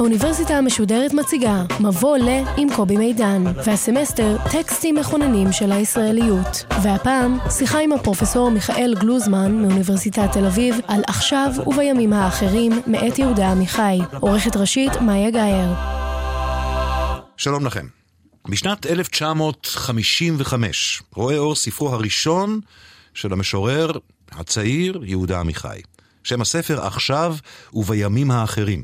[0.00, 6.64] האוניברסיטה המשודרת מציגה מבוא ל עם קובי מידן, והסמסטר טקסטים מכוננים של הישראליות.
[6.82, 13.50] והפעם שיחה עם הפרופסור מיכאל גלוזמן מאוניברסיטת תל אביב על עכשיו ובימים האחרים מאת יהודה
[13.50, 13.98] עמיחי.
[14.20, 15.70] עורכת ראשית מאיה גאייר.
[17.36, 17.86] שלום לכם.
[18.48, 22.60] בשנת 1955 רואה אור ספרו הראשון
[23.14, 23.90] של המשורר
[24.32, 25.80] הצעיר יהודה עמיחי.
[26.24, 27.36] שם הספר עכשיו
[27.74, 28.82] ובימים האחרים.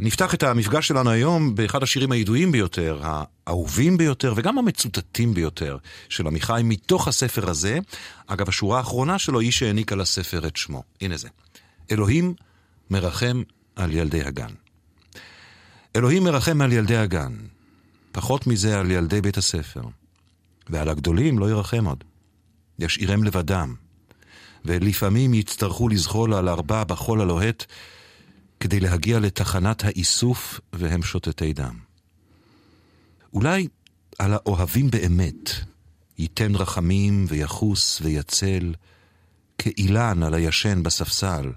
[0.00, 5.76] נפתח את המפגש שלנו היום באחד השירים הידועים ביותר, האהובים ביותר וגם המצוטטים ביותר
[6.08, 7.78] של עמיחי מתוך הספר הזה.
[8.26, 10.82] אגב, השורה האחרונה שלו היא שהעניקה לספר את שמו.
[11.00, 11.28] הנה זה.
[11.90, 12.34] אלוהים
[12.90, 13.42] מרחם
[13.76, 14.50] על ילדי הגן.
[15.96, 17.32] אלוהים מרחם על ילדי הגן,
[18.12, 19.82] פחות מזה על ילדי בית הספר.
[20.70, 22.04] ועל הגדולים לא ירחם עוד.
[22.78, 23.74] ישאירם לבדם,
[24.64, 27.64] ולפעמים יצטרכו לזחול על ארבע בחול הלוהט
[28.62, 31.78] כדי להגיע לתחנת האיסוף והם שותתי דם.
[33.32, 33.68] אולי
[34.18, 35.50] על האוהבים באמת
[36.18, 38.74] ייתן רחמים ויחוס ויצל
[39.58, 41.52] כאילן על הישן בספסל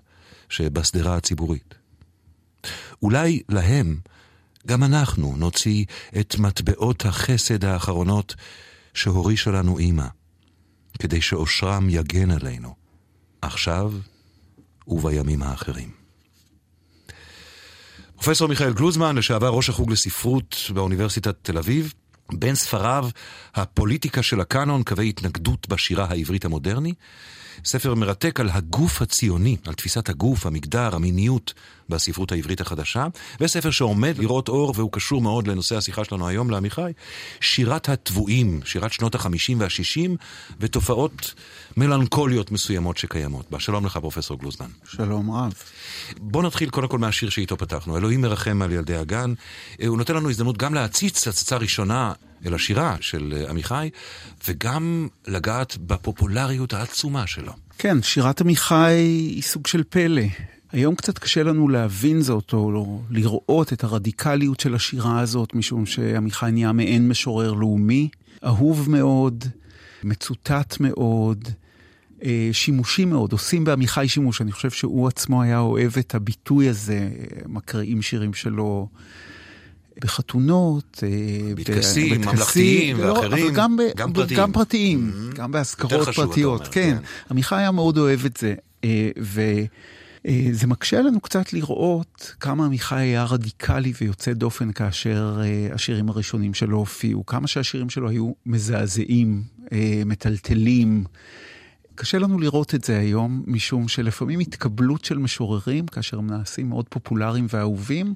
[0.49, 1.75] שבשדרה הציבורית.
[3.01, 3.99] אולי להם
[4.67, 5.85] גם אנחנו נוציא
[6.19, 8.35] את מטבעות החסד האחרונות
[8.93, 10.07] שהורישה לנו אמא,
[10.99, 12.75] כדי שאושרם יגן עלינו,
[13.41, 13.93] עכשיו
[14.87, 16.04] ובימים האחרים.
[18.15, 21.93] פרופסור מיכאל גלוזמן, לשעבר ראש החוג לספרות באוניברסיטת תל אביב,
[22.33, 23.09] בין ספריו,
[23.55, 26.93] הפוליטיקה של הקאנון, קווי התנגדות בשירה העברית המודרני,
[27.65, 31.53] ספר מרתק על הגוף הציוני, על תפיסת הגוף, המגדר, המיניות
[31.89, 33.07] בספרות העברית החדשה,
[33.39, 36.91] וספר שעומד לראות אור והוא קשור מאוד לנושא השיחה שלנו היום, לעמיחי,
[37.41, 40.15] שירת התבואים, שירת שנות החמישים והשישים,
[40.59, 41.33] ותופעות
[41.77, 43.59] מלנכוליות מסוימות שקיימות בה.
[43.59, 44.67] שלום לך, פרופסור גלוזמן.
[44.89, 45.53] שלום רב.
[46.17, 49.33] בוא נתחיל קודם כל מהשיר שאיתו פתחנו, אלוהים מרחם על ילדי הגן.
[49.87, 52.13] הוא נותן לנו הזדמנות גם להציץ הצצה ראשונה
[52.45, 53.89] אל השירה של עמיחי,
[54.47, 57.53] וגם לגעת בפופולריות העצומה שלו.
[57.77, 60.21] כן, שירת עמיחי היא סוג של פלא.
[60.71, 65.85] היום קצת קשה לנו להבין זאת, או לא, לראות את הרדיקליות של השירה הזאת, משום
[65.85, 68.09] שעמיחי נהיה מעין משורר לאומי,
[68.45, 69.45] אהוב מאוד,
[70.03, 71.64] מצוטט מאוד, אה,
[72.51, 74.41] שימושי מאוד, עושים בעמיחי שימוש.
[74.41, 77.09] אני חושב שהוא עצמו היה אוהב את הביטוי הזה,
[77.47, 78.87] מקריאים שירים שלו.
[80.01, 85.35] בחתונות, אה, בטקסים ממלכתיים לא, ואחרים, אבל גם, גם פרטיים, גם, פרטיים, mm-hmm.
[85.35, 86.97] גם בהשכרות פרטיות, אומר, כן.
[86.99, 87.03] כן.
[87.31, 88.53] עמיחי היה מאוד אוהב את זה,
[88.83, 95.41] אה, וזה מקשה לנו קצת לראות כמה עמיחי היה רדיקלי ויוצא דופן כאשר
[95.73, 99.43] השירים הראשונים שלו הופיעו, כמה שהשירים שלו היו מזעזעים,
[100.05, 101.03] מטלטלים.
[101.95, 106.85] קשה לנו לראות את זה היום, משום שלפעמים התקבלות של משוררים, כאשר הם נעשים מאוד
[106.89, 108.13] פופולריים ואהובים,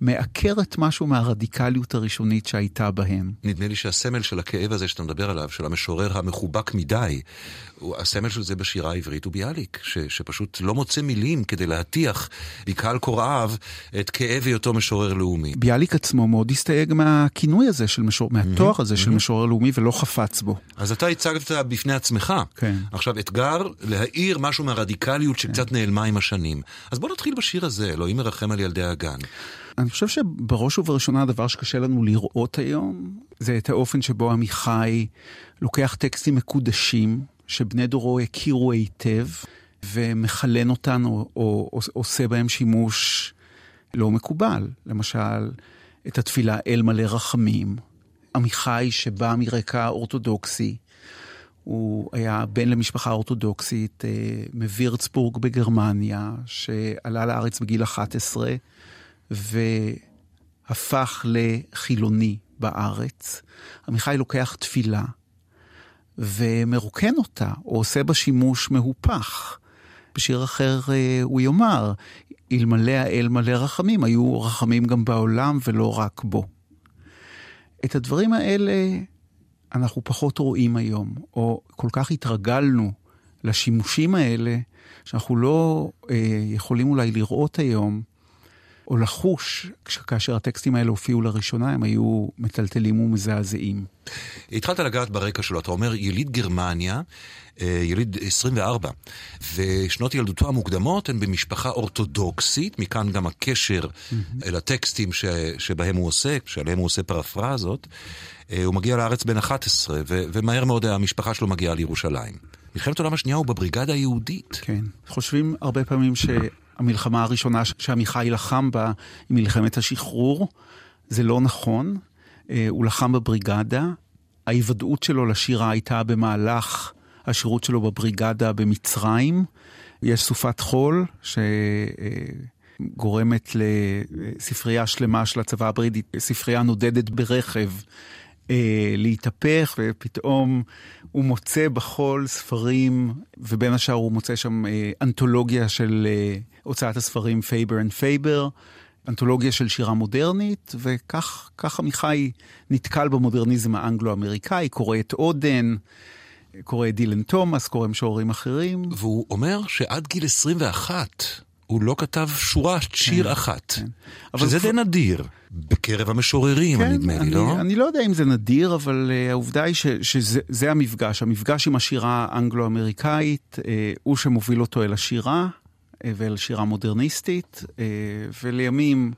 [0.00, 3.32] מעקרת משהו מהרדיקליות הראשונית שהייתה בהם.
[3.44, 7.20] נדמה לי שהסמל של הכאב הזה שאתה מדבר עליו, של המשורר המחובק מדי,
[7.98, 12.28] הסמל של זה בשירה העברית הוא ביאליק, ש, שפשוט לא מוצא מילים כדי להטיח
[12.66, 13.52] בקהל קוראיו
[14.00, 15.54] את כאב היותו משורר לאומי.
[15.56, 18.28] ביאליק עצמו מאוד הסתייג מהכינוי הזה, של משור...
[18.32, 18.98] מהתואר הזה mm-hmm.
[18.98, 20.56] של משורר לאומי, ולא חפץ בו.
[20.76, 22.34] אז אתה הצגת בפני עצמך.
[22.56, 22.76] כן.
[22.92, 25.76] עכשיו, אתגר להאיר משהו מהרדיקליות שקצת כן.
[25.76, 26.62] נעלמה עם השנים.
[26.90, 29.18] אז בוא נתחיל בשיר הזה, אלוהים מרחם על ילדי הגן.
[29.78, 35.06] אני חושב שבראש ובראשונה הדבר שקשה לנו לראות היום, זה את האופן שבו עמיחי
[35.62, 39.26] לוקח טקסטים מקודשים, שבני דורו הכירו היטב,
[39.84, 43.34] ומחלן אותן או, או, או עושה בהם שימוש
[43.94, 44.68] לא מקובל.
[44.86, 45.50] למשל,
[46.06, 47.76] את התפילה אל מלא רחמים.
[48.36, 50.76] עמיחי שבא מרקע אורתודוקסי,
[51.64, 54.10] הוא היה בן למשפחה אורתודוקסית אה,
[54.52, 58.54] מווירצבורג בגרמניה, שעלה לארץ בגיל 11
[60.70, 63.42] והפך לחילוני בארץ.
[63.88, 65.04] עמיחי לוקח תפילה
[66.18, 69.58] ומרוקן אותה, או עושה בה שימוש מהופך.
[70.14, 71.92] בשיר אחר אה, הוא יאמר,
[72.52, 76.46] אלמלא האל מלא רחמים, היו רחמים גם בעולם ולא רק בו.
[77.84, 78.72] את הדברים האלה
[79.74, 82.92] אנחנו פחות רואים היום, או כל כך התרגלנו
[83.44, 84.58] לשימושים האלה,
[85.04, 88.02] שאנחנו לא אה, יכולים אולי לראות היום
[88.88, 89.66] או לחוש,
[90.06, 93.84] כאשר הטקסטים האלה הופיעו לראשונה, הם היו מטלטלים ומזעזעים.
[94.52, 97.00] התחלת לגעת ברקע שלו, אתה אומר יליד גרמניה,
[97.60, 98.90] אה, יליד 24,
[99.54, 104.46] ושנות ילדותו המוקדמות הן במשפחה אורתודוקסית, מכאן גם הקשר mm-hmm.
[104.46, 105.24] אל הטקסטים ש,
[105.58, 107.86] שבהם הוא עוסק, שעליהם הוא עושה פרפרזות.
[108.52, 112.34] אה, הוא מגיע לארץ בן 11, ו, ומהר מאוד המשפחה שלו מגיעה לירושלים.
[112.74, 114.58] מלחמת העולם השנייה הוא בבריגדה היהודית.
[114.62, 114.84] כן.
[115.08, 116.14] חושבים הרבה פעמים
[116.76, 118.84] שהמלחמה הראשונה שעמיחי לחם בה
[119.28, 120.48] היא מלחמת השחרור.
[121.08, 121.96] זה לא נכון.
[122.50, 123.88] אה, הוא לחם בבריגדה.
[124.46, 126.92] ההיוודעות שלו לשירה הייתה במהלך
[127.26, 129.44] השירות שלו בבריגדה במצרים.
[130.02, 131.06] יש סופת חול
[132.82, 137.70] שגורמת לספרייה שלמה של הצבא הבריטי, ספרייה נודדת ברכב.
[138.50, 140.62] אה, להתהפך, ופתאום
[141.12, 147.40] הוא מוצא בחול ספרים, ובין השאר הוא מוצא שם אה, אנתולוגיה של אה, הוצאת הספרים
[147.40, 148.48] פייבר אנד פייבר,
[149.08, 152.30] אנתולוגיה של שירה מודרנית, וכך עמיחי
[152.70, 155.76] נתקל במודרניזם האנגלו-אמריקאי, קורא את אודן.
[156.64, 158.82] קורא דילן תומאס, קורא משוררים אחרים.
[158.96, 161.24] והוא אומר שעד גיל 21
[161.72, 163.86] הוא לא כתב שורת שיר כן, אחת, כן.
[164.38, 164.70] שזה כבר...
[164.70, 165.24] די נדיר.
[165.50, 167.60] בקרב המשוררים, כן, נדמה לי, לא?
[167.60, 171.76] אני לא יודע אם זה נדיר, אבל uh, העובדה היא ש, שזה המפגש, המפגש עם
[171.76, 173.64] השירה האנגלו-אמריקאית, uh,
[174.02, 177.70] הוא שמוביל אותו אל השירה uh, ואל השירה המודרניסטית, uh,
[178.44, 179.12] ולימים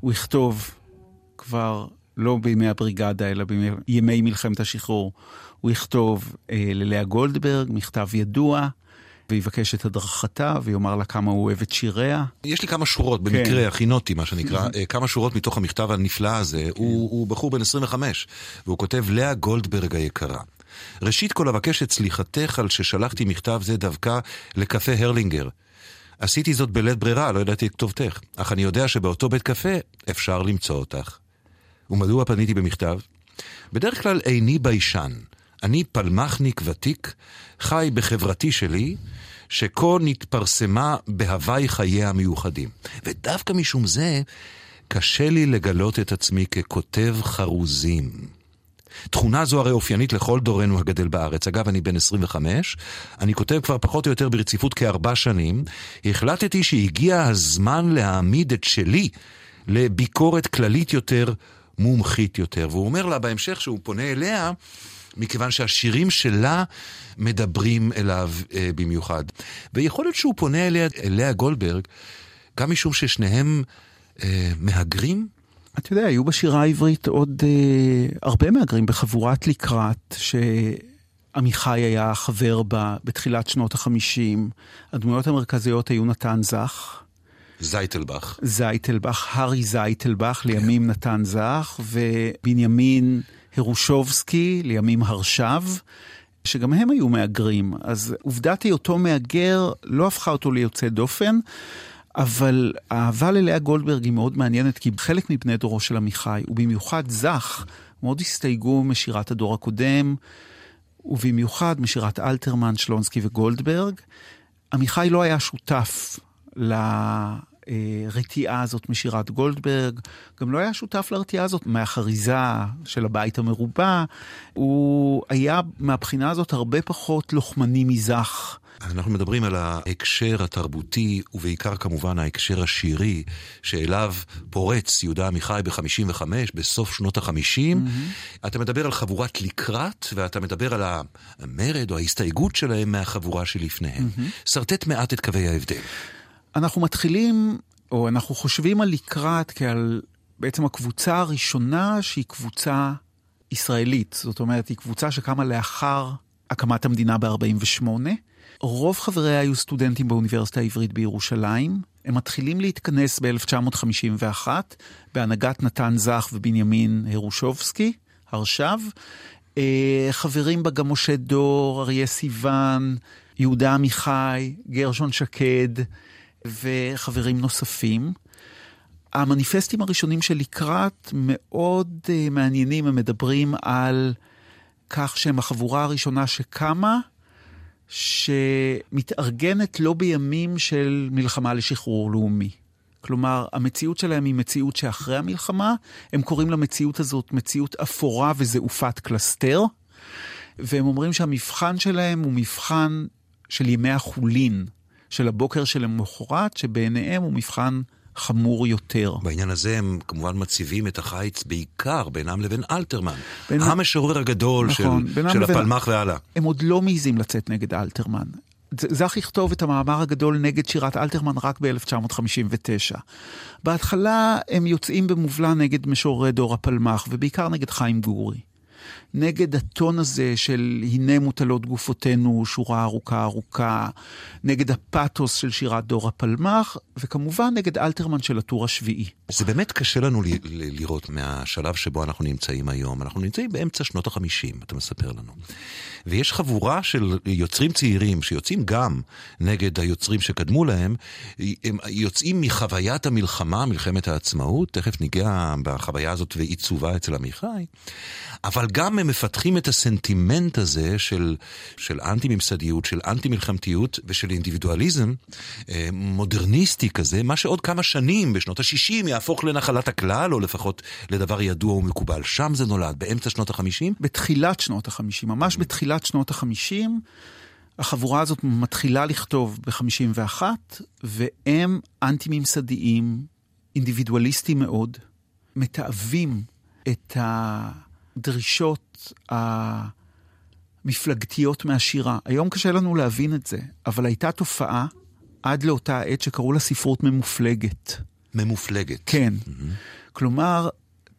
[0.00, 0.70] הוא יכתוב
[1.38, 1.86] כבר
[2.16, 5.12] לא בימי הבריגדה, אלא בימי מלחמת השחרור,
[5.60, 8.68] הוא יכתוב uh, ללאה גולדברג, מכתב ידוע.
[9.30, 12.24] ויבקש את הדרכתה, ויאמר לה כמה הוא אוהב את שיריה.
[12.44, 13.68] יש לי כמה שורות, במקרה, כן.
[13.68, 16.62] הכינותי, מה שנקרא, אה, כמה שורות מתוך המכתב הנפלא הזה.
[16.62, 16.70] כן.
[16.76, 18.26] הוא, הוא בחור בן 25,
[18.66, 20.38] והוא כותב, לאה גולדברג היקרה.
[21.02, 24.18] ראשית כל אבקש את סליחתך על ששלחתי מכתב זה דווקא
[24.56, 25.48] לקפה הרלינגר.
[26.18, 29.74] עשיתי זאת בלית ברירה, לא ידעתי את כתובתך, אך אני יודע שבאותו בית קפה
[30.10, 31.18] אפשר למצוא אותך.
[31.90, 32.98] ומדוע פניתי במכתב?
[33.72, 35.12] בדרך כלל איני ביישן.
[35.62, 37.14] אני פלמחניק ותיק,
[37.60, 38.96] חי בחברתי שלי,
[39.48, 42.68] שכה נתפרסמה בהווי חייה המיוחדים.
[43.04, 44.22] ודווקא משום זה,
[44.88, 48.10] קשה לי לגלות את עצמי ככותב חרוזים.
[49.10, 51.48] תכונה זו הרי אופיינית לכל דורנו הגדל בארץ.
[51.48, 52.76] אגב, אני בן 25,
[53.20, 55.64] אני כותב כבר פחות או יותר ברציפות כארבע שנים.
[56.04, 59.08] החלטתי שהגיע הזמן להעמיד את שלי
[59.68, 61.32] לביקורת כללית יותר,
[61.78, 62.68] מומחית יותר.
[62.70, 64.52] והוא אומר לה בהמשך שהוא פונה אליה,
[65.16, 66.64] מכיוון שהשירים שלה
[67.18, 69.24] מדברים אליו אה, במיוחד.
[69.74, 71.82] ויכול להיות שהוא פונה אליה, אליה גולדברג,
[72.60, 73.62] גם משום ששניהם
[74.22, 75.28] אה, מהגרים.
[75.78, 82.96] אתה יודע, היו בשירה העברית עוד אה, הרבה מהגרים בחבורת לקראת, שעמיחי היה חבר בה
[83.04, 84.50] בתחילת שנות החמישים.
[84.92, 87.02] הדמויות המרכזיות היו נתן זך.
[87.60, 88.38] זייטלבך.
[88.42, 90.90] זייטלבך, הארי זייטלבך, לימים כן.
[90.90, 93.20] נתן זך, ובנימין
[93.56, 95.62] הרושובסקי, לימים הרשב,
[96.44, 97.74] שגם הם היו מהגרים.
[97.80, 101.38] אז עובדת היותו מהגר לא הפכה אותו ליוצא דופן.
[102.16, 107.66] אבל האהבה ללאה גולדברג היא מאוד מעניינת, כי חלק מבני דורו של עמיחי, ובמיוחד זך,
[108.02, 110.14] מאוד הסתייגו משירת הדור הקודם,
[111.04, 113.94] ובמיוחד משירת אלתרמן, שלונסקי וגולדברג.
[114.72, 116.20] עמיחי לא היה שותף
[118.06, 120.00] הרתיעה הזאת משירת גולדברג,
[120.40, 122.34] גם לא היה שותף לרתיעה הזאת מהחריזה
[122.84, 124.04] של הבית המרובע,
[124.52, 128.58] הוא היה מהבחינה הזאת הרבה פחות לוחמני מזך.
[128.82, 133.22] אנחנו מדברים על ההקשר התרבותי, ובעיקר כמובן ההקשר השירי,
[133.62, 134.14] שאליו
[134.50, 136.22] פורץ יהודה עמיחי ב-55,
[136.54, 137.26] בסוף שנות ה-50.
[137.26, 138.46] Mm-hmm.
[138.46, 140.82] אתה מדבר על חבורת לקראת, ואתה מדבר על
[141.38, 144.08] המרד או ההסתייגות שלהם מהחבורה שלפניהם.
[144.16, 144.50] Mm-hmm.
[144.50, 145.80] שרטט מעט את קווי ההבדל.
[146.56, 147.58] אנחנו מתחילים,
[147.92, 150.02] או אנחנו חושבים על לקראת כעל
[150.38, 152.92] בעצם הקבוצה הראשונה שהיא קבוצה
[153.52, 154.20] ישראלית.
[154.22, 156.10] זאת אומרת, היא קבוצה שקמה לאחר
[156.50, 157.84] הקמת המדינה ב-48.
[158.60, 161.80] רוב חבריה היו סטודנטים באוניברסיטה העברית בירושלים.
[162.04, 164.48] הם מתחילים להתכנס ב-1951
[165.14, 167.92] בהנהגת נתן זך ובנימין הרושובסקי,
[168.30, 168.78] הרשב.
[169.58, 172.96] אה, חברים בה גם משה דור, אריה סיוון,
[173.38, 175.68] יהודה עמיחי, גרשון שקד.
[176.44, 178.12] וחברים נוספים.
[179.12, 184.14] המניפסטים הראשונים של לקראת מאוד uh, מעניינים, הם מדברים על
[184.90, 186.98] כך שהם החבורה הראשונה שקמה,
[187.88, 192.50] שמתארגנת לא בימים של מלחמה לשחרור לאומי.
[193.00, 195.74] כלומר, המציאות שלהם היא מציאות שאחרי המלחמה,
[196.12, 199.62] הם קוראים למציאות הזאת מציאות אפורה וזעופת קלסתר,
[200.58, 203.06] והם אומרים שהמבחן שלהם הוא מבחן
[203.48, 204.66] של ימי החולין.
[205.10, 207.80] של הבוקר שלמחרת, שבעיניהם הוא מבחן
[208.16, 209.16] חמור יותר.
[209.22, 213.14] בעניין הזה הם כמובן מציבים את החיץ בעיקר בינם לבין אלתרמן,
[213.50, 213.62] בין...
[213.62, 215.56] המשורר הגדול נכון, של, של לבין...
[215.56, 216.16] הפלמ"ח והלאה.
[216.36, 218.26] הם עוד לא מעיזים לצאת נגד אלתרמן.
[218.80, 222.98] זך יכתוב את המאמר הגדול נגד שירת אלתרמן רק ב-1959.
[223.64, 228.40] בהתחלה הם יוצאים במובלע נגד משוררי דור הפלמ"ח, ובעיקר נגד חיים גורי.
[229.14, 233.88] נגד הטון הזה של הנה מוטלות גופותינו, שורה ארוכה ארוכה,
[234.44, 239.08] נגד הפאתוס של שירת דור הפלמ"ח, וכמובן נגד אלתרמן של הטור השביעי.
[239.28, 243.02] זה באמת קשה לנו לראות מהשלב שבו אנחנו נמצאים היום.
[243.02, 245.32] אנחנו נמצאים באמצע שנות החמישים, אתה מספר לנו.
[246.06, 249.00] ויש חבורה של יוצרים צעירים שיוצאים גם
[249.40, 250.94] נגד היוצרים שקדמו להם,
[251.64, 257.66] הם יוצאים מחוויית המלחמה, מלחמת העצמאות, תכף ניגע בחוויה הזאת ועיצובה אצל עמיחי,
[258.44, 261.36] אבל גם הם מפתחים את הסנטימנט הזה של,
[261.76, 265.14] של אנטי-ממסדיות, של אנטי-מלחמתיות ושל אינדיבידואליזם
[265.68, 271.42] אה, מודרניסטי כזה, מה שעוד כמה שנים, בשנות ה-60, יהפוך לנחלת הכלל, או לפחות לדבר
[271.42, 272.22] ידוע ומקובל.
[272.22, 273.92] שם זה נולד, באמצע שנות ה-50?
[274.00, 276.74] בתחילת שנות ה-50, ממש בתחילת שנות ה-50.
[277.78, 280.42] החבורה הזאת מתחילה לכתוב ב-51,
[281.02, 283.26] והם אנטי-ממסדיים,
[283.76, 284.96] אינדיבידואליסטים מאוד,
[285.56, 286.42] מתעבים
[286.88, 287.16] את
[288.16, 289.12] הדרישות
[290.84, 292.18] המפלגתיות מהשירה.
[292.24, 294.86] היום קשה לנו להבין את זה, אבל הייתה תופעה
[295.42, 297.96] עד לאותה עת שקראו לה ספרות ממופלגת.
[298.34, 299.00] ממופלגת.
[299.06, 299.34] כן.
[299.46, 300.10] Mm-hmm.
[300.12, 300.68] כלומר,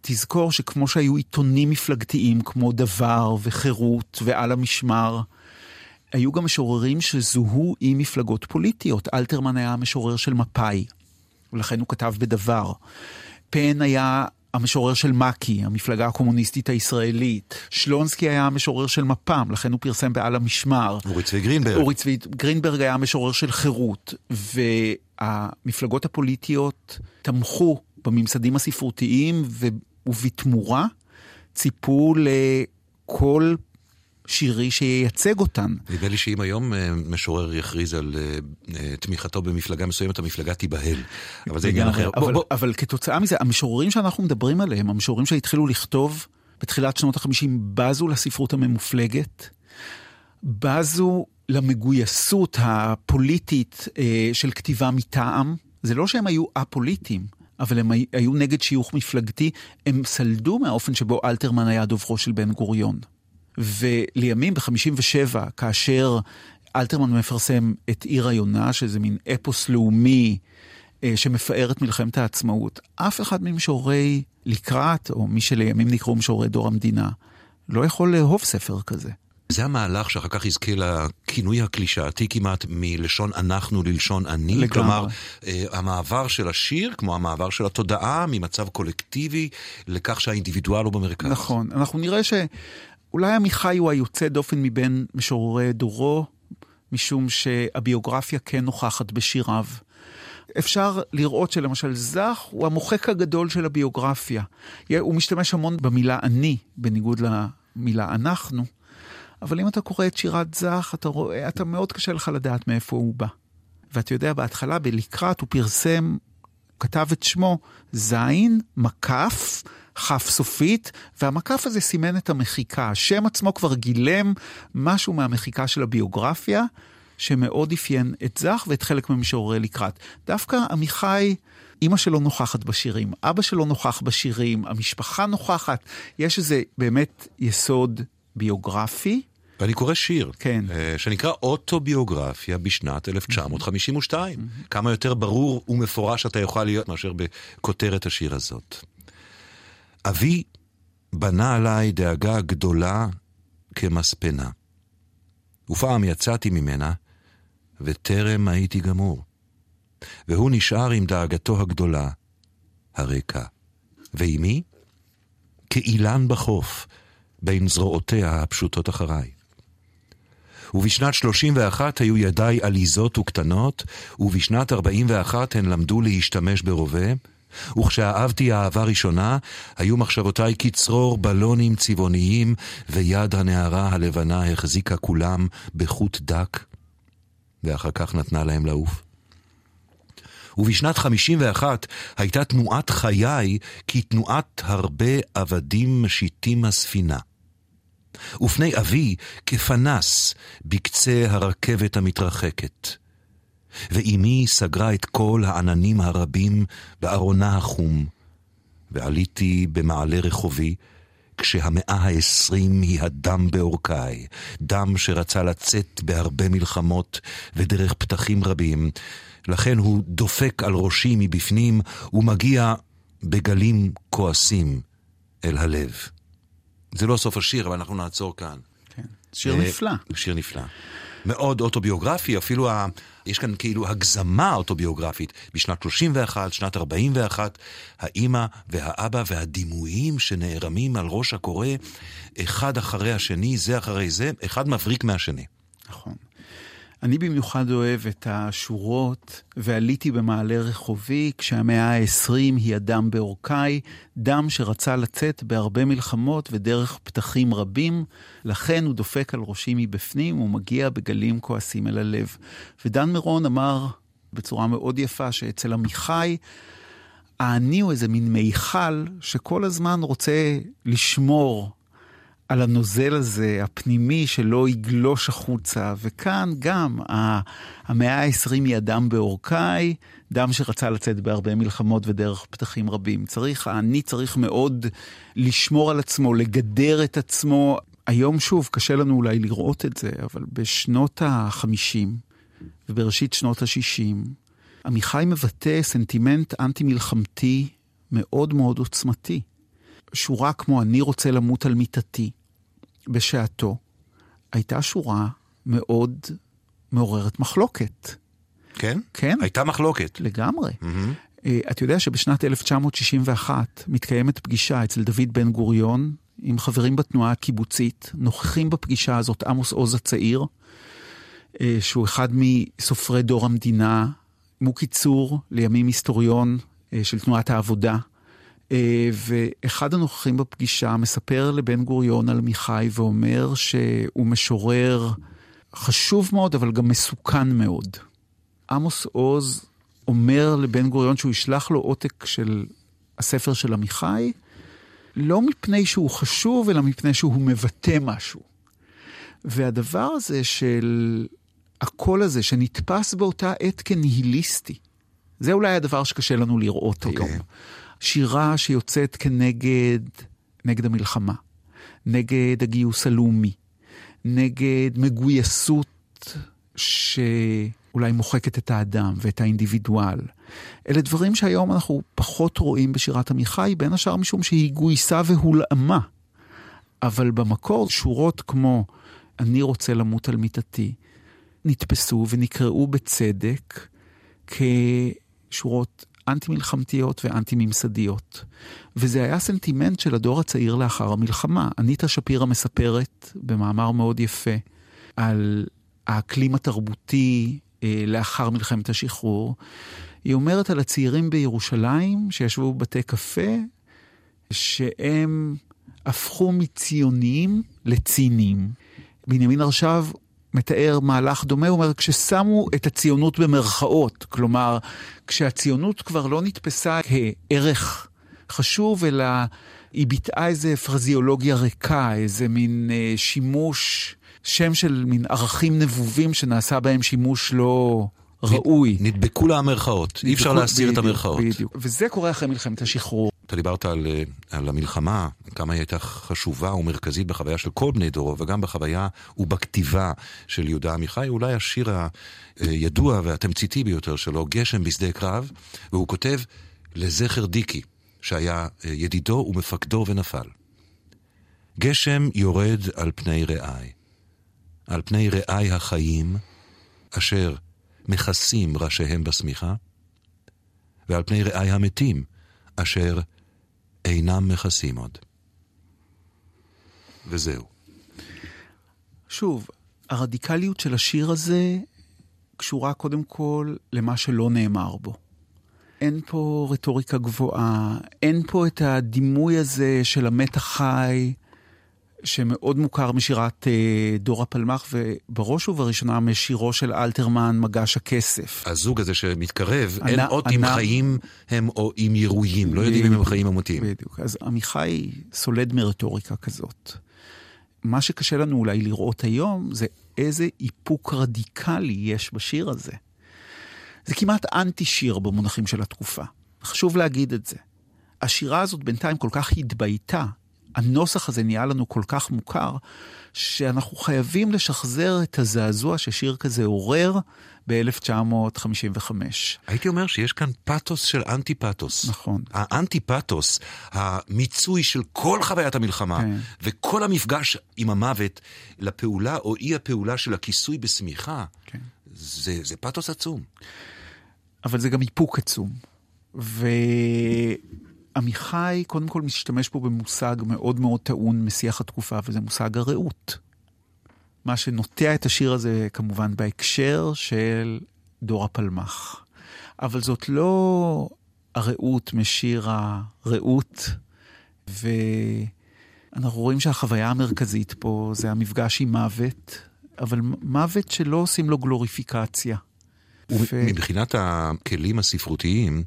[0.02, 5.22] תזכור שכמו שהיו עיתונים מפלגתיים כמו דבר וחירות ועל המשמר,
[6.14, 9.08] היו גם משוררים שזוהו עם מפלגות פוליטיות.
[9.14, 10.86] אלתרמן היה המשורר של מפא"י,
[11.54, 12.72] ולכן הוא כתב בדבר.
[13.50, 17.56] פן היה המשורר של מק"י, המפלגה הקומוניסטית הישראלית.
[17.70, 20.98] שלונסקי היה המשורר של מפ"ם, לכן הוא פרסם בעל המשמר.
[21.06, 21.76] אורי צבי גרינברג.
[21.76, 24.14] אורי צבי גרינברג היה המשורר של חירות.
[24.30, 29.44] והמפלגות הפוליטיות תמכו בממסדים הספרותיים,
[30.06, 30.86] ובתמורה
[31.56, 33.56] ציפו לכל
[34.28, 35.76] שירי שייצג אותן.
[35.90, 38.38] נדמה לי שאם היום אה, משורר יכריז על אה,
[38.76, 40.98] אה, תמיכתו במפלגה מסוימת, המפלגה תיבהל.
[41.50, 42.10] אבל זה עניין אחר.
[42.16, 42.44] אבל, בוא, בוא.
[42.52, 46.28] אבל כתוצאה מזה, המשוררים שאנחנו מדברים עליהם, המשוררים שהתחילו לכתוב
[46.62, 49.50] בתחילת שנות ה-50, בזו לספרות הממופלגת,
[50.44, 53.88] בזו למגויסות הפוליטית
[54.34, 55.56] של כתיבה מטעם.
[55.84, 57.42] זה לא שהם היו א-פוליטיים.
[57.60, 59.52] אבל הם היו נגד שיוך מפלגתי,
[59.86, 63.00] הם סלדו מהאופן שבו אלתרמן היה דוברו של בן גוריון.
[63.62, 66.20] ולימים ב-57, כאשר
[66.76, 70.38] אלתרמן מפרסם את עיר היונה, שזה מין אפוס לאומי
[71.04, 76.68] אה, שמפאר את מלחמת העצמאות, אף אחד ממשוררי לקראת, או מי שלימים נקראו משוררי דור
[76.68, 77.10] המדינה,
[77.70, 79.10] לא יכול לאהוב ספר כזה.
[79.52, 84.56] זה המהלך שאחר כך יזכה לכינוי הקלישאתי כמעט מלשון אנחנו ללשון אני.
[84.56, 84.70] לגמרי.
[84.70, 85.08] כלומר,
[85.48, 89.50] אה, המעבר של השיר, כמו המעבר של התודעה, ממצב קולקטיבי
[89.88, 91.32] לכך שהאינדיבידואל הוא במרכז.
[91.32, 91.68] נכון.
[91.72, 92.24] אנחנו נראה
[93.12, 96.26] שאולי עמיחי הוא היוצא דופן מבין משוררי דורו,
[96.92, 99.66] משום שהביוגרפיה כן נוכחת בשיריו.
[100.60, 104.44] אפשר לראות שלמשל זך הוא המוחק הגדול של הביוגרפיה.
[105.00, 107.22] הוא משתמש המון במילה אני, בניגוד
[107.76, 108.64] למילה אנחנו.
[109.42, 112.96] אבל אם אתה קורא את שירת זך, אתה רואה, אתה מאוד קשה לך לדעת מאיפה
[112.96, 113.28] הוא בא.
[113.94, 116.18] ואתה יודע, בהתחלה, בלקראת, הוא פרסם,
[116.82, 117.58] כתב את שמו
[117.92, 119.64] זין, מקף,
[119.96, 122.90] כף סופית, והמקף הזה סימן את המחיקה.
[122.90, 124.34] השם עצמו כבר גילם
[124.76, 126.64] משהו מהמחיקה של הביוגרפיה,
[127.18, 130.00] שמאוד אפיין את זך ואת חלק ממשוררי לקראת.
[130.28, 131.36] דווקא עמיחי...
[131.82, 135.84] אימא שלו נוכחת בשירים, אבא שלו נוכח בשירים, המשפחה נוכחת.
[136.20, 138.02] יש איזה באמת יסוד
[138.36, 139.22] ביוגרפי,
[139.62, 140.66] ואני קורא שיר, כן.
[140.72, 144.40] אה, שנקרא אוטוביוגרפיה בשנת 1952.
[144.40, 144.68] Mm-hmm.
[144.70, 148.76] כמה יותר ברור ומפורש אתה יכול להיות מאשר בכותרת השיר הזאת.
[150.06, 150.44] אבי
[151.14, 153.08] בנה עליי דאגה גדולה
[153.76, 154.50] כמספנה.
[155.70, 156.94] ופעם יצאתי ממנה,
[157.82, 159.24] וטרם הייתי גמור.
[160.28, 162.10] והוא נשאר עם דאגתו הגדולה,
[162.96, 163.44] הרקע.
[164.14, 164.62] ועימי?
[165.70, 166.88] כאילן בחוף,
[167.42, 169.41] בין זרועותיה הפשוטות אחריי.
[170.74, 173.84] ובשנת 31 היו ידיי עליזות וקטנות,
[174.20, 177.14] ובשנת 41 הן למדו להשתמש ברובה,
[177.78, 179.38] וכשאהבתי אהבה ראשונה,
[179.78, 182.56] היו מחשבותיי כצרור בלונים צבעוניים,
[182.90, 186.60] ויד הנערה הלבנה החזיקה כולם בחוט דק,
[187.64, 189.04] ואחר כך נתנה להם לעוף.
[190.58, 191.86] ובשנת 51
[192.18, 197.18] הייתה תנועת חיי כתנועת הרבה עבדים משיטים הספינה.
[198.42, 199.16] ופני אבי
[199.46, 200.34] כפנס
[200.66, 202.88] בקצה הרכבת המתרחקת.
[203.92, 206.66] ואימי סגרה את כל העננים הרבים
[207.02, 208.06] בארונה החום,
[208.92, 210.76] ועליתי במעלה רחובי,
[211.38, 214.28] כשהמאה העשרים היא הדם בעורקיי,
[214.62, 217.22] דם שרצה לצאת בהרבה מלחמות
[217.56, 218.92] ודרך פתחים רבים,
[219.48, 221.82] לכן הוא דופק על ראשי מבפנים
[222.14, 222.74] ומגיע
[223.24, 224.82] בגלים כועסים
[225.46, 225.92] אל הלב.
[226.96, 228.58] זה לא סוף השיר, אבל אנחנו נעצור כאן.
[228.96, 229.02] כן.
[229.34, 229.92] שיר אה, נפלא.
[230.16, 230.62] שיר נפלא.
[231.26, 232.88] מאוד אוטוביוגרפי, אפילו ה...
[233.26, 235.34] יש כאן כאילו הגזמה אוטוביוגרפית.
[235.54, 237.58] בשנת 31, שנת 41,
[238.00, 241.68] האימא והאבא והדימויים שנערמים על ראש הקורא,
[242.42, 245.46] אחד אחרי השני, זה אחרי זה, אחד מבריק מהשני.
[245.90, 246.16] נכון.
[247.04, 253.80] אני במיוחד אוהב את השורות, ועליתי במעלה רחובי, כשהמאה ה-20 היא הדם בעורקיי,
[254.18, 258.06] דם שרצה לצאת בהרבה מלחמות ודרך פתחים רבים,
[258.46, 262.38] לכן הוא דופק על ראשי מבפנים ומגיע בגלים כועסים אל הלב.
[262.86, 263.88] ודן מירון אמר
[264.34, 266.38] בצורה מאוד יפה שאצל עמיחי,
[267.40, 271.72] האני הוא איזה מין מיכל שכל הזמן רוצה לשמור
[272.52, 275.94] על הנוזל הזה, הפנימי, שלא יגלוש החוצה.
[275.98, 277.00] וכאן גם
[277.86, 279.96] המאה ה-20 היא הדם בעורקיי,
[280.32, 283.26] דם שרצה לצאת בהרבה מלחמות ודרך פתחים רבים.
[283.26, 284.86] צריך, האני צריך מאוד
[285.36, 287.78] לשמור על עצמו, לגדר את עצמו.
[288.08, 292.08] היום שוב, קשה לנו אולי לראות את זה, אבל בשנות ה-50
[292.90, 294.28] ובראשית שנות ה-60,
[294.86, 297.68] עמיחי מבטא סנטימנט אנטי-מלחמתי
[298.12, 299.42] מאוד מאוד עוצמתי.
[300.14, 302.32] שורה כמו אני רוצה למות על מיטתי,
[303.08, 303.78] בשעתו
[304.54, 305.28] הייתה שורה
[305.66, 306.20] מאוד
[306.92, 308.12] מעוררת מחלוקת.
[308.74, 309.00] כן?
[309.14, 309.38] כן.
[309.42, 310.20] הייתה מחלוקת.
[310.20, 310.74] לגמרי.
[310.82, 311.48] Mm-hmm.
[311.72, 318.12] אתה יודע שבשנת 1961 מתקיימת פגישה אצל דוד בן גוריון עם חברים בתנועה הקיבוצית.
[318.14, 320.46] נוכחים בפגישה הזאת עמוס עוז הצעיר,
[321.62, 324.08] אה, שהוא אחד מסופרי דור המדינה,
[324.62, 326.58] מוקי צור, לימים היסטוריון
[326.94, 327.98] אה, של תנועת העבודה.
[328.72, 335.12] אה, ואחד הנוכחים בפגישה מספר לבן גוריון על מיכאי ואומר שהוא משורר
[335.76, 337.98] חשוב מאוד, אבל גם מסוכן מאוד.
[338.72, 339.66] עמוס עוז
[340.08, 342.66] אומר לבן גוריון שהוא ישלח לו עותק של
[343.20, 344.32] הספר של עמיחי,
[345.16, 348.42] לא מפני שהוא חשוב, אלא מפני שהוא מבטא משהו.
[349.46, 351.28] והדבר הזה של
[351.82, 354.78] הקול הזה, שנתפס באותה עת כניהיליסטי,
[355.40, 357.08] זה אולי הדבר שקשה לנו לראות okay.
[357.08, 357.26] אוקיי.
[357.26, 357.42] היום.
[358.02, 360.00] שירה שיוצאת כנגד
[360.66, 361.34] נגד המלחמה,
[362.06, 363.54] נגד הגיוס הלאומי,
[364.26, 366.38] נגד מגויסות
[366.76, 370.20] שאולי מוחקת את האדם ואת האינדיבידואל.
[370.90, 376.00] אלה דברים שהיום אנחנו פחות רואים בשירת עמיחי, בין השאר משום שהיא גויסה והולאמה.
[377.04, 378.86] אבל במקור שורות כמו
[379.40, 380.94] "אני רוצה למות על מיטתי"
[381.66, 383.88] נתפסו ונקראו בצדק
[384.48, 388.46] כשורות אנטי-מלחמתיות ואנטי-ממסדיות.
[388.96, 391.70] וזה היה סנטימנט של הדור הצעיר לאחר המלחמה.
[391.80, 394.56] אניטה שפירא מספרת במאמר מאוד יפה
[395.16, 395.66] על
[396.08, 399.56] האקלים התרבותי אה, לאחר מלחמת השחרור.
[400.24, 403.58] היא אומרת על הצעירים בירושלים שישבו בבתי קפה,
[404.52, 405.56] שהם
[406.06, 408.70] הפכו מציונים לציניים.
[409.28, 410.06] בנימין הרשב
[410.54, 414.78] מתאר מהלך דומה, הוא אומר, כששמו את הציונות במרכאות, כלומר,
[415.28, 418.08] כשהציונות כבר לא נתפסה כערך
[418.50, 419.26] חשוב, אלא
[419.94, 426.80] היא ביטאה איזה פרזיולוגיה ריקה, איזה מין אה, שימוש, שם של מין ערכים נבובים שנעשה
[426.80, 428.08] בהם שימוש לא...
[428.44, 428.98] ראוי.
[429.00, 431.40] נדבקו לה המרכאות, אי אפשר להסיר את המרכאות.
[431.40, 433.31] בדיוק, וזה קורה אחרי מלחמת השחרור.
[433.52, 438.10] אתה דיברת על, אה, על המלחמה, כמה היא הייתה חשובה ומרכזית בחוויה של כל בני
[438.10, 440.14] דורו, וגם בחוויה ובכתיבה
[440.48, 441.90] של יהודה עמיחי, אולי השיר
[442.60, 445.52] הידוע והתמציתי ביותר שלו, גשם בשדה קרב,
[445.94, 446.40] והוא כותב
[446.96, 447.82] לזכר דיקי,
[448.22, 450.48] שהיה אה, ידידו ומפקדו ונפל.
[451.80, 453.92] גשם יורד על פני רעי,
[454.88, 456.38] על פני רעי החיים,
[457.18, 457.56] אשר
[458.08, 459.74] מכסים ראשיהם בשמיכה,
[461.10, 462.24] ועל פני רעי המתים,
[462.76, 463.20] אשר
[464.06, 465.18] אינם מכסים עוד.
[467.28, 467.64] וזהו.
[469.30, 469.68] שוב,
[470.10, 471.78] הרדיקליות של השיר הזה
[472.58, 475.14] קשורה קודם כל למה שלא נאמר בו.
[476.02, 481.34] אין פה רטוריקה גבוהה, אין פה את הדימוי הזה של המת החי,
[482.24, 488.64] שמאוד מוכר משירת אה, דור הפלמ"ח, ובראש ובראשונה משירו של אלתרמן, מגש הכסף.
[488.68, 491.18] הזוג הזה שמתקרב, ענה, אין עוד ענה, אם חיים
[491.50, 493.84] הם או אם ירויים, לא יודעים אם הם חיים אמותיים.
[493.84, 494.20] בדיוק.
[494.20, 496.92] אז עמיחי סולד מרטוריקה כזאת.
[497.84, 499.86] מה שקשה לנו אולי לראות היום, זה
[500.18, 502.92] איזה איפוק רדיקלי יש בשיר הזה.
[504.06, 506.24] זה כמעט אנטי שיר במונחים של התקופה.
[506.64, 507.56] חשוב להגיד את זה.
[508.22, 510.26] השירה הזאת בינתיים כל כך התבייתה,
[510.76, 512.76] הנוסח הזה נהיה לנו כל כך מוכר,
[513.34, 517.20] שאנחנו חייבים לשחזר את הזעזוע ששיר כזה עורר
[517.68, 519.12] ב-1955.
[519.68, 522.10] הייתי אומר שיש כאן פתוס של אנטי פתוס.
[522.10, 522.44] נכון.
[522.52, 523.60] האנטי פתוס,
[523.92, 526.38] המיצוי של כל חוויית המלחמה, כן.
[526.62, 528.42] וכל המפגש עם המוות
[528.80, 531.80] לפעולה או אי הפעולה של הכיסוי בשמיכה, כן.
[532.14, 533.42] זה, זה פתוס עצום.
[534.66, 535.70] אבל זה גם איפוק עצום.
[538.16, 543.38] ועמיחי קודם כל משתמש פה במושג מאוד מאוד טעון משיח התקופה, וזה מושג הרעות.
[544.46, 547.80] מה שנוטע את השיר הזה כמובן בהקשר של
[548.24, 549.26] דור הפלמ"ח.
[549.82, 551.10] אבל זאת לא
[551.56, 553.90] הרעות משיר הרעות,
[554.68, 559.62] ואנחנו רואים שהחוויה המרכזית פה זה המפגש עם מוות,
[560.00, 562.58] אבל מוות שלא עושים לו גלוריפיקציה.
[563.32, 565.84] ומבחינת הכלים הספרותיים,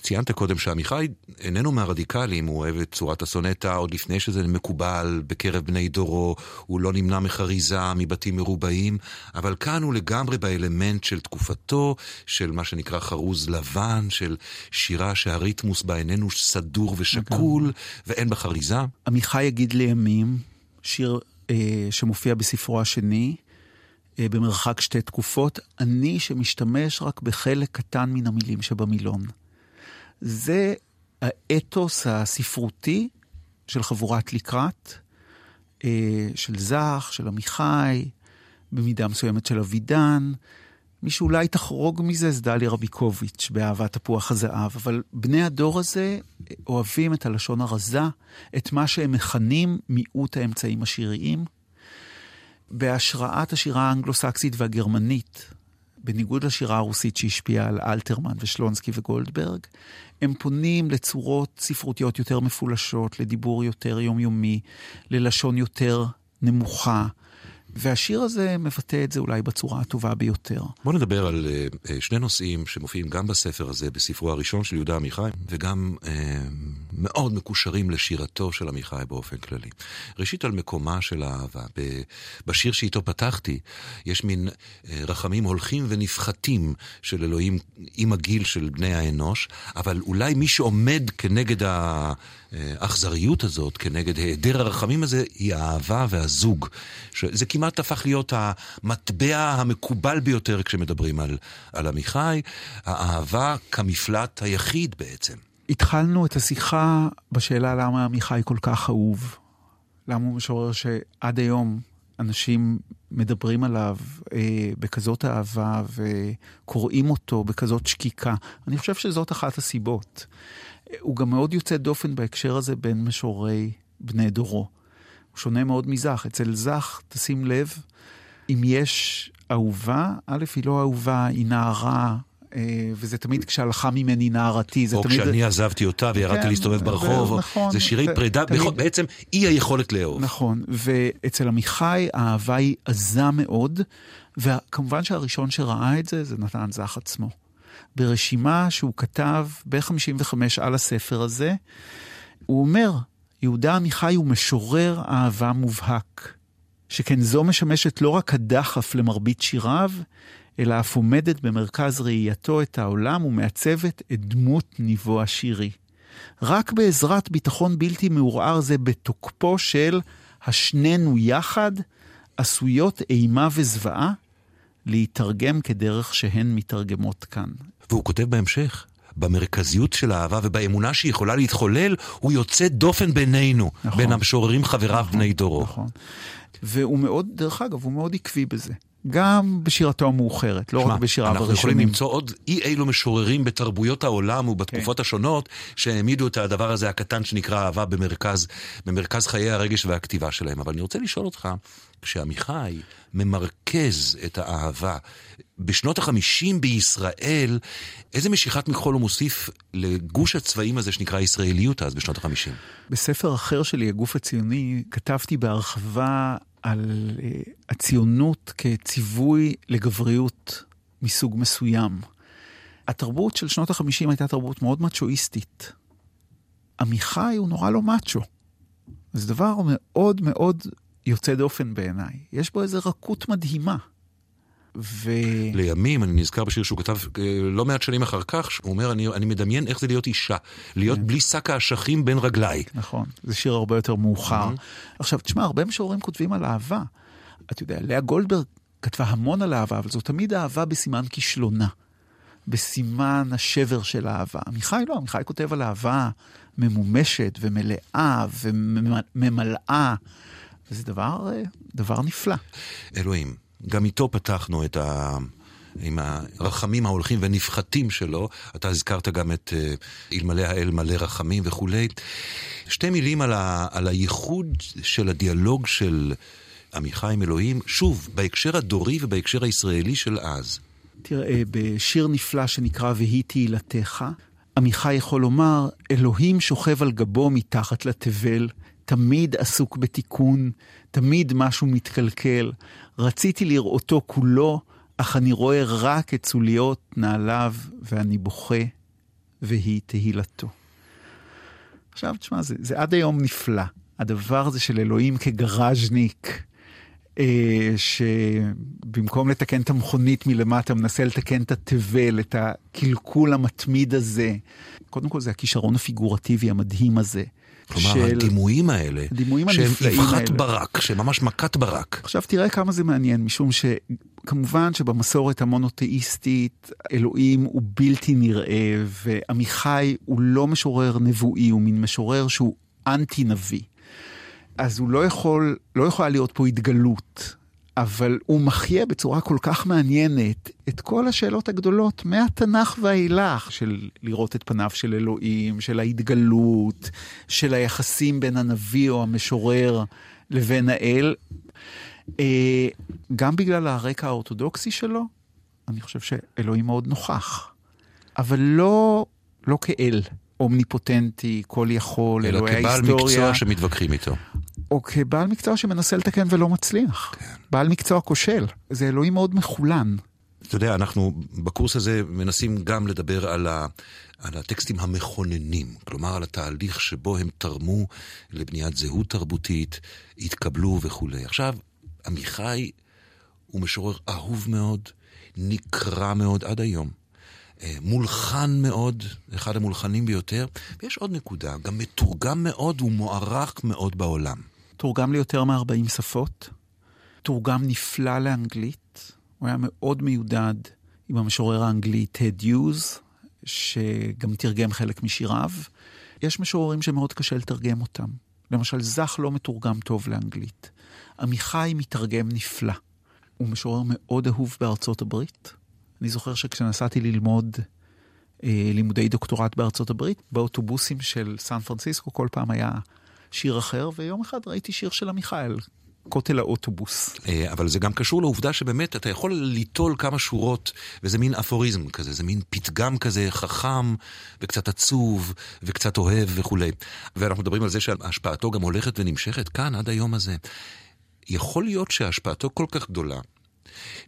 [0.00, 1.08] ציינת קודם שעמיחי
[1.40, 6.80] איננו מהרדיקלים, הוא אוהב את צורת הסונטה עוד לפני שזה מקובל בקרב בני דורו, הוא
[6.80, 8.98] לא נמנע מחריזה, מבתים מרובעים,
[9.34, 14.36] אבל כאן הוא לגמרי באלמנט של תקופתו, של מה שנקרא חרוז לבן, של
[14.70, 17.72] שירה שהריתמוס בה איננו סדור ושקול,
[18.06, 18.78] ואין בה חריזה.
[19.06, 20.38] עמיחי יגיד לימים,
[20.82, 23.36] שיר אה, שמופיע בספרו השני,
[24.20, 29.22] במרחק שתי תקופות, אני שמשתמש רק בחלק קטן מן המילים שבמילון.
[30.20, 30.74] זה
[31.22, 33.08] האתוס הספרותי
[33.66, 34.94] של חבורת לקראת,
[35.84, 38.08] אה, של זך, של עמיחי,
[38.72, 40.32] במידה מסוימת של אבידן.
[41.02, 46.18] מי שאולי תחרוג מזה זה דליה רביקוביץ' באהבת תפוח הזהב, אבל בני הדור הזה
[46.66, 48.02] אוהבים את הלשון הרזה,
[48.56, 51.44] את מה שהם מכנים מיעוט האמצעים השיריים,
[52.72, 55.50] בהשראת השירה האנגלו-סקסית והגרמנית,
[56.04, 59.60] בניגוד לשירה הרוסית שהשפיעה על אלתרמן ושלונסקי וגולדברג,
[60.22, 64.60] הם פונים לצורות ספרותיות יותר מפולשות, לדיבור יותר יומיומי,
[65.10, 66.04] ללשון יותר
[66.42, 67.06] נמוכה,
[67.76, 70.62] והשיר הזה מבטא את זה אולי בצורה הטובה ביותר.
[70.84, 75.30] בוא נדבר על uh, שני נושאים שמופיעים גם בספר הזה, בספרו הראשון של יהודה עמיחי,
[75.48, 76.06] וגם uh,
[76.92, 79.70] מאוד מקושרים לשירתו של עמיחי באופן כללי.
[80.18, 81.62] ראשית, על מקומה של האהבה.
[82.46, 83.58] בשיר שאיתו פתחתי,
[84.06, 87.58] יש מין uh, רחמים הולכים ונפחתים של אלוהים
[87.96, 92.12] עם הגיל של בני האנוש, אבל אולי מי שעומד כנגד ה...
[92.52, 96.68] האכזריות הזאת, כנגד היעדר הרחמים הזה, היא האהבה והזוג.
[97.32, 101.38] זה כמעט הפך להיות המטבע המקובל ביותר כשמדברים על,
[101.72, 102.42] על עמיחי,
[102.84, 105.34] האהבה כמפלט היחיד בעצם.
[105.68, 109.36] התחלנו את השיחה בשאלה למה עמיחי כל כך אהוב.
[110.08, 111.80] למה הוא משורר שעד היום
[112.18, 112.78] אנשים
[113.10, 113.96] מדברים עליו
[114.32, 118.34] אה, בכזאת אהבה וקוראים אותו בכזאת שקיקה.
[118.68, 120.26] אני חושב שזאת אחת הסיבות.
[121.00, 124.68] הוא גם מאוד יוצא דופן בהקשר הזה בין משוררי בני דורו.
[125.30, 126.24] הוא שונה מאוד מזך.
[126.26, 127.74] אצל זך, תשים לב,
[128.50, 132.16] אם יש אהובה, א', היא לא אהובה, היא נערה,
[132.54, 135.20] אה, וזה תמיד כשהלכה ממני נערתי, זה או תמיד...
[135.20, 138.14] או כשאני עזבתי אותה וירדתי כן, להסתובב ברחוב, נכון, זה שירי ו...
[138.14, 138.62] פרידה, תמיד...
[138.76, 140.22] בעצם אי היכולת לאהוב.
[140.22, 143.80] נכון, ואצל עמיחי האהבה היא עזה מאוד,
[144.36, 147.41] וכמובן שהראשון שראה את זה, זה נתן זך עצמו.
[147.96, 151.54] ברשימה שהוא כתב ב-55 על הספר הזה,
[152.46, 152.92] הוא אומר,
[153.42, 156.34] יהודה עמיחי הוא משורר אהבה מובהק,
[156.88, 159.90] שכן זו משמשת לא רק הדחף למרבית שיריו,
[160.58, 165.70] אלא אף עומדת במרכז ראייתו את העולם ומעצבת את דמות ניבו השירי.
[166.42, 170.00] רק בעזרת ביטחון בלתי מעורער זה בתוקפו של
[170.44, 171.72] השנינו יחד,
[172.36, 174.12] עשויות אימה וזוועה
[174.86, 177.48] להתרגם כדרך שהן מתרגמות כאן.
[177.90, 183.98] והוא כותב בהמשך, במרכזיות של האהבה ובאמונה שהיא יכולה להתחולל, הוא יוצא דופן בינינו, נכון,
[183.98, 185.62] בין המשוררים חבריו נכון, בני דורו.
[185.62, 185.86] נכון.
[186.62, 188.72] והוא מאוד, דרך אגב, הוא מאוד עקבי בזה.
[189.06, 191.50] גם בשירתו המאוחרת, לא שמה, רק בשיריו הראשונים.
[191.50, 195.00] אנחנו יכולים למצוא עוד אי אילו משוררים בתרבויות העולם ובתקופות כן.
[195.00, 198.46] השונות שהעמידו את הדבר הזה הקטן שנקרא אהבה במרכז,
[198.86, 200.60] במרכז חיי הרגש והכתיבה שלהם.
[200.60, 201.48] אבל אני רוצה לשאול אותך,
[202.02, 202.78] כשעמיחי
[203.14, 204.96] ממרכז את האהבה,
[205.58, 207.58] בשנות החמישים בישראל,
[208.14, 212.52] איזה משיכת מכחול הוא מוסיף לגוש הצבעים הזה שנקרא ישראליות אז, בשנות החמישים?
[212.90, 220.64] בספר אחר שלי, הגוף הציוני, כתבתי בהרחבה על uh, הציונות כציווי לגבריות
[221.02, 222.00] מסוג מסוים.
[222.88, 225.72] התרבות של שנות החמישים הייתה תרבות מאוד מצ'ואיסטית.
[226.80, 228.20] עמיחי הוא נורא לא מאצ'ו.
[229.12, 230.62] זה דבר מאוד מאוד
[231.06, 232.18] יוצא דופן בעיניי.
[232.32, 233.76] יש בו איזו רכות מדהימה.
[234.76, 235.10] ו...
[235.54, 239.08] לימים, אני נזכר בשיר שהוא כתב אה, לא מעט שנים אחר כך, שהוא אומר, אני,
[239.08, 240.36] אני מדמיין איך זה להיות אישה,
[240.76, 241.06] להיות כן.
[241.06, 242.62] בלי שק האשכים בין רגליי.
[242.74, 244.50] נכון, זה שיר הרבה יותר מאוחר.
[244.54, 244.96] Mm-hmm.
[244.98, 246.82] עכשיו, תשמע, הרבה משוררים כותבים על אהבה.
[247.52, 248.44] אתה יודע, לאה גולדברג
[248.82, 251.68] כתבה המון על אהבה, אבל זו תמיד אהבה בסימן כישלונה.
[252.48, 254.40] בסימן השבר של אהבה.
[254.46, 256.10] עמיחי לא, עמיחי כותב על אהבה
[256.58, 259.94] ממומשת ומלאה וממלאה.
[260.70, 261.42] וזה דבר, אה,
[261.74, 262.34] דבר נפלא.
[262.96, 263.34] אלוהים,
[263.68, 265.16] גם איתו פתחנו את ה...
[265.80, 265.98] עם
[266.38, 268.28] הרחמים ההולכים ונפחתים שלו.
[268.56, 271.88] אתה הזכרת גם את uh, אלמלא האל מלא רחמים וכולי.
[272.68, 274.46] שתי מילים על, ה, על הייחוד
[274.82, 276.14] של הדיאלוג של
[276.74, 280.58] עמיחי עם אלוהים, שוב, בהקשר הדורי ובהקשר הישראלי של אז.
[281.02, 284.04] תראה, בשיר נפלא שנקרא "והיא תהילתך",
[284.56, 288.48] עמיחי יכול לומר, אלוהים שוכב על גבו מתחת לתבל,
[288.84, 290.50] תמיד עסוק בתיקון,
[290.90, 292.52] תמיד משהו מתקלקל.
[292.98, 294.60] רציתי לראותו כולו,
[294.96, 298.64] אך אני רואה רק את צוליות נעליו, ואני בוכה,
[299.42, 300.48] והיא תהילתו.
[301.92, 303.62] עכשיו, תשמע, זה, זה עד היום נפלא.
[303.98, 306.42] הדבר הזה של אלוהים כגראז'ניק,
[307.76, 314.36] שבמקום לתקן את המכונית מלמטה, מנסה לתקן את התבל, את הקלקול המתמיד הזה.
[314.90, 317.24] קודם כל זה הכישרון הפיגורטיבי המדהים הזה.
[317.68, 318.16] כלומר, של...
[318.16, 322.00] הדימויים האלה, הדימויים שהם אבחת ברק, שהם ממש מכת ברק.
[322.02, 330.20] עכשיו תראה כמה זה מעניין, משום שכמובן שבמסורת המונותאיסטית, אלוהים הוא בלתי נראה, ועמיחי הוא
[330.20, 332.54] לא משורר נבואי, הוא מין משורר שהוא
[332.86, 333.60] אנטי נביא.
[334.58, 337.36] אז הוא לא יכול, לא יכולה להיות פה התגלות,
[337.76, 344.36] אבל הוא מחיה בצורה כל כך מעניינת את כל השאלות הגדולות מהתנ"ך ואילך, של לראות
[344.36, 346.90] את פניו של אלוהים, של ההתגלות,
[347.28, 349.84] של היחסים בין הנביא או המשורר
[350.30, 351.14] לבין האל.
[352.20, 352.68] אה,
[353.16, 355.04] גם בגלל הרקע האורתודוקסי שלו,
[355.68, 357.52] אני חושב שאלוהים מאוד נוכח,
[358.18, 359.06] אבל לא,
[359.46, 360.02] לא כאל.
[360.40, 362.78] אומניפוטנטי, כל יכול, אלוהי ההיסטוריה.
[362.78, 364.16] אלא כבעל מקצוע שמתווכחים איתו.
[364.72, 367.14] או כבעל מקצוע שמנסה לתקן ולא מצליח.
[367.18, 367.34] כן.
[367.50, 368.46] בעל מקצוע כושל.
[368.70, 369.96] זה אלוהים מאוד מחולן.
[370.48, 371.12] אתה יודע, אנחנו
[371.44, 373.66] בקורס הזה מנסים גם לדבר על, ה,
[374.18, 377.86] על הטקסטים המכוננים, כלומר על התהליך שבו הם תרמו
[378.30, 379.80] לבניית זהות תרבותית,
[380.18, 381.24] התקבלו וכולי.
[381.24, 381.54] עכשיו,
[382.06, 382.70] עמיחי
[383.46, 384.88] הוא משורר אהוב מאוד,
[385.36, 386.90] נקרא מאוד עד היום.
[387.62, 389.04] אה, מולחן מאוד,
[389.34, 390.46] אחד המולחנים ביותר,
[390.82, 394.51] ויש עוד נקודה, גם מתורגם מאוד ומוערך מאוד בעולם.
[394.82, 396.50] תורגם ליותר מ-40 שפות,
[397.22, 400.54] תורגם נפלא לאנגלית, הוא היה מאוד מיודד
[401.08, 402.98] עם המשורר האנגלי טד יוז,
[403.44, 405.50] שגם תרגם חלק משיריו.
[406.22, 408.08] יש משוררים שמאוד קשה לתרגם אותם.
[408.50, 410.70] למשל, זך לא מתורגם טוב לאנגלית.
[411.20, 412.74] עמיחי מתרגם נפלא.
[413.36, 415.52] הוא משורר מאוד אהוב בארצות הברית.
[416.00, 417.56] אני זוכר שכשנסעתי ללמוד
[418.44, 422.70] אה, לימודי דוקטורט בארצות הברית, באוטובוסים של סן פרנסיסקו כל פעם היה
[423.32, 425.56] שיר אחר, ויום אחד ראיתי שיר של עמיחל,
[426.08, 427.14] כותל האוטובוס.
[427.28, 431.88] אה, אבל זה גם קשור לעובדה שבאמת אתה יכול ליטול כמה שורות, וזה מין אפוריזם
[431.88, 433.94] כזה, זה מין פתגם כזה חכם,
[434.40, 436.70] וקצת עצוב, וקצת אוהב וכולי.
[437.16, 440.36] ואנחנו מדברים על זה שהשפעתו גם הולכת ונמשכת כאן עד היום הזה.
[441.28, 443.20] יכול להיות שהשפעתו כל כך גדולה,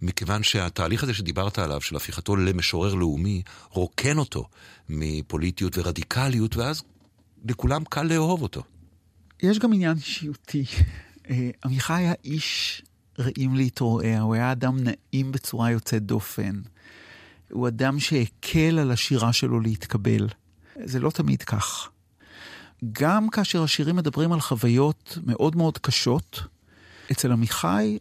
[0.03, 4.49] מכיוון שהתהליך הזה שדיברת עליו, של הפיכתו למשורר לאומי, רוקן אותו
[4.89, 6.83] מפוליטיות ורדיקליות, ואז
[7.49, 8.63] לכולם קל לאהוב אותו.
[9.43, 10.65] יש גם עניין אישיותי.
[11.31, 12.83] אה, עמיחי היה איש
[13.19, 16.61] רעים להתרועע, הוא היה אדם נעים בצורה יוצאת דופן.
[17.51, 20.29] הוא אדם שהקל על השירה שלו להתקבל.
[20.85, 21.91] זה לא תמיד כך.
[22.93, 26.41] גם כאשר השירים מדברים על חוויות מאוד מאוד קשות,
[27.13, 27.99] אצל עמיחי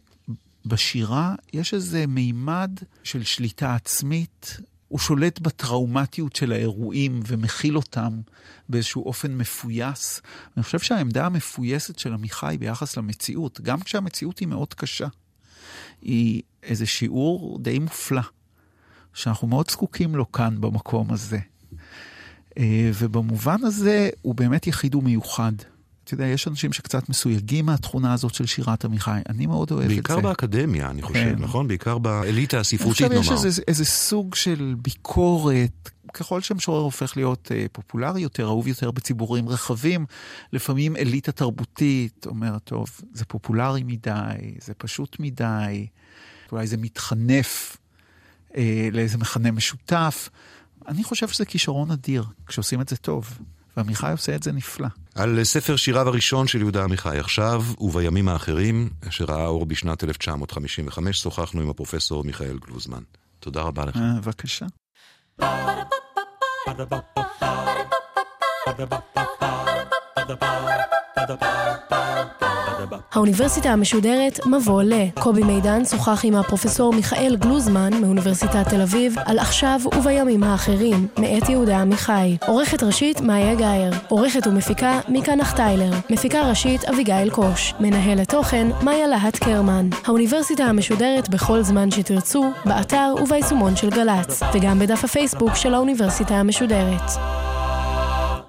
[0.66, 2.70] בשירה יש איזה מימד
[3.02, 4.56] של שליטה עצמית.
[4.94, 8.20] הוא שולט בטראומטיות של האירועים ומכיל אותם
[8.68, 10.20] באיזשהו אופן מפויס.
[10.56, 15.06] אני חושב שהעמדה המפויסת של עמיחי ביחס למציאות, גם כשהמציאות היא מאוד קשה,
[16.02, 18.22] היא איזה שיעור די מופלא,
[19.14, 21.38] שאנחנו מאוד זקוקים לו כאן במקום הזה.
[22.58, 25.52] אה, ובמובן הזה הוא באמת יחיד ומיוחד.
[26.04, 29.20] אתה יודע, יש אנשים שקצת מסויגים מהתכונה הזאת של שירת עמיחי.
[29.28, 29.94] אני מאוד אוהב את זה.
[29.94, 31.36] בעיקר באקדמיה, אני חושב, כן.
[31.38, 31.68] נכון?
[31.68, 33.18] בעיקר באליטה הספרותית, נאמר.
[33.18, 35.90] עכשיו יש איזה, איזה סוג של ביקורת.
[36.14, 40.06] ככל שמשורר הופך להיות אה, פופולרי יותר, אהוב יותר בציבורים רחבים,
[40.52, 45.86] לפעמים אליטה תרבותית אומרת, טוב, זה פופולרי מדי, זה פשוט מדי,
[46.52, 47.76] אולי זה מתחנף
[48.56, 50.28] אה, לאיזה מכנה משותף.
[50.88, 53.38] אני חושב שזה כישרון אדיר, כשעושים את זה טוב,
[53.76, 54.88] ועמיחי עושה את זה נפלא.
[55.14, 61.60] על ספר שיריו הראשון של יהודה עמיחי, עכשיו ובימים האחרים, שראה אור בשנת 1955, שוחחנו
[61.60, 63.02] עם הפרופסור מיכאל גלוזמן.
[63.40, 63.96] תודה רבה לך.
[63.96, 64.66] אה, בבקשה.
[73.12, 74.92] האוניברסיטה המשודרת מבוא ל.
[75.14, 81.48] קובי מידן שוחח עם הפרופסור מיכאל גלוזמן מאוניברסיטת תל אביב על עכשיו ובימים האחרים, מאת
[81.48, 82.36] יהודה עמיחי.
[82.46, 83.92] עורכת ראשית מאיה גאייר.
[84.08, 85.90] עורכת ומפיקה מיקה נחטיילר.
[86.10, 87.74] מפיקה ראשית אביגיל קוש.
[87.80, 89.88] מנהלת תוכן מאיה להט קרמן.
[90.06, 97.10] האוניברסיטה המשודרת בכל זמן שתרצו, באתר וביישומון של גל"צ, וגם בדף הפייסבוק של האוניברסיטה המשודרת.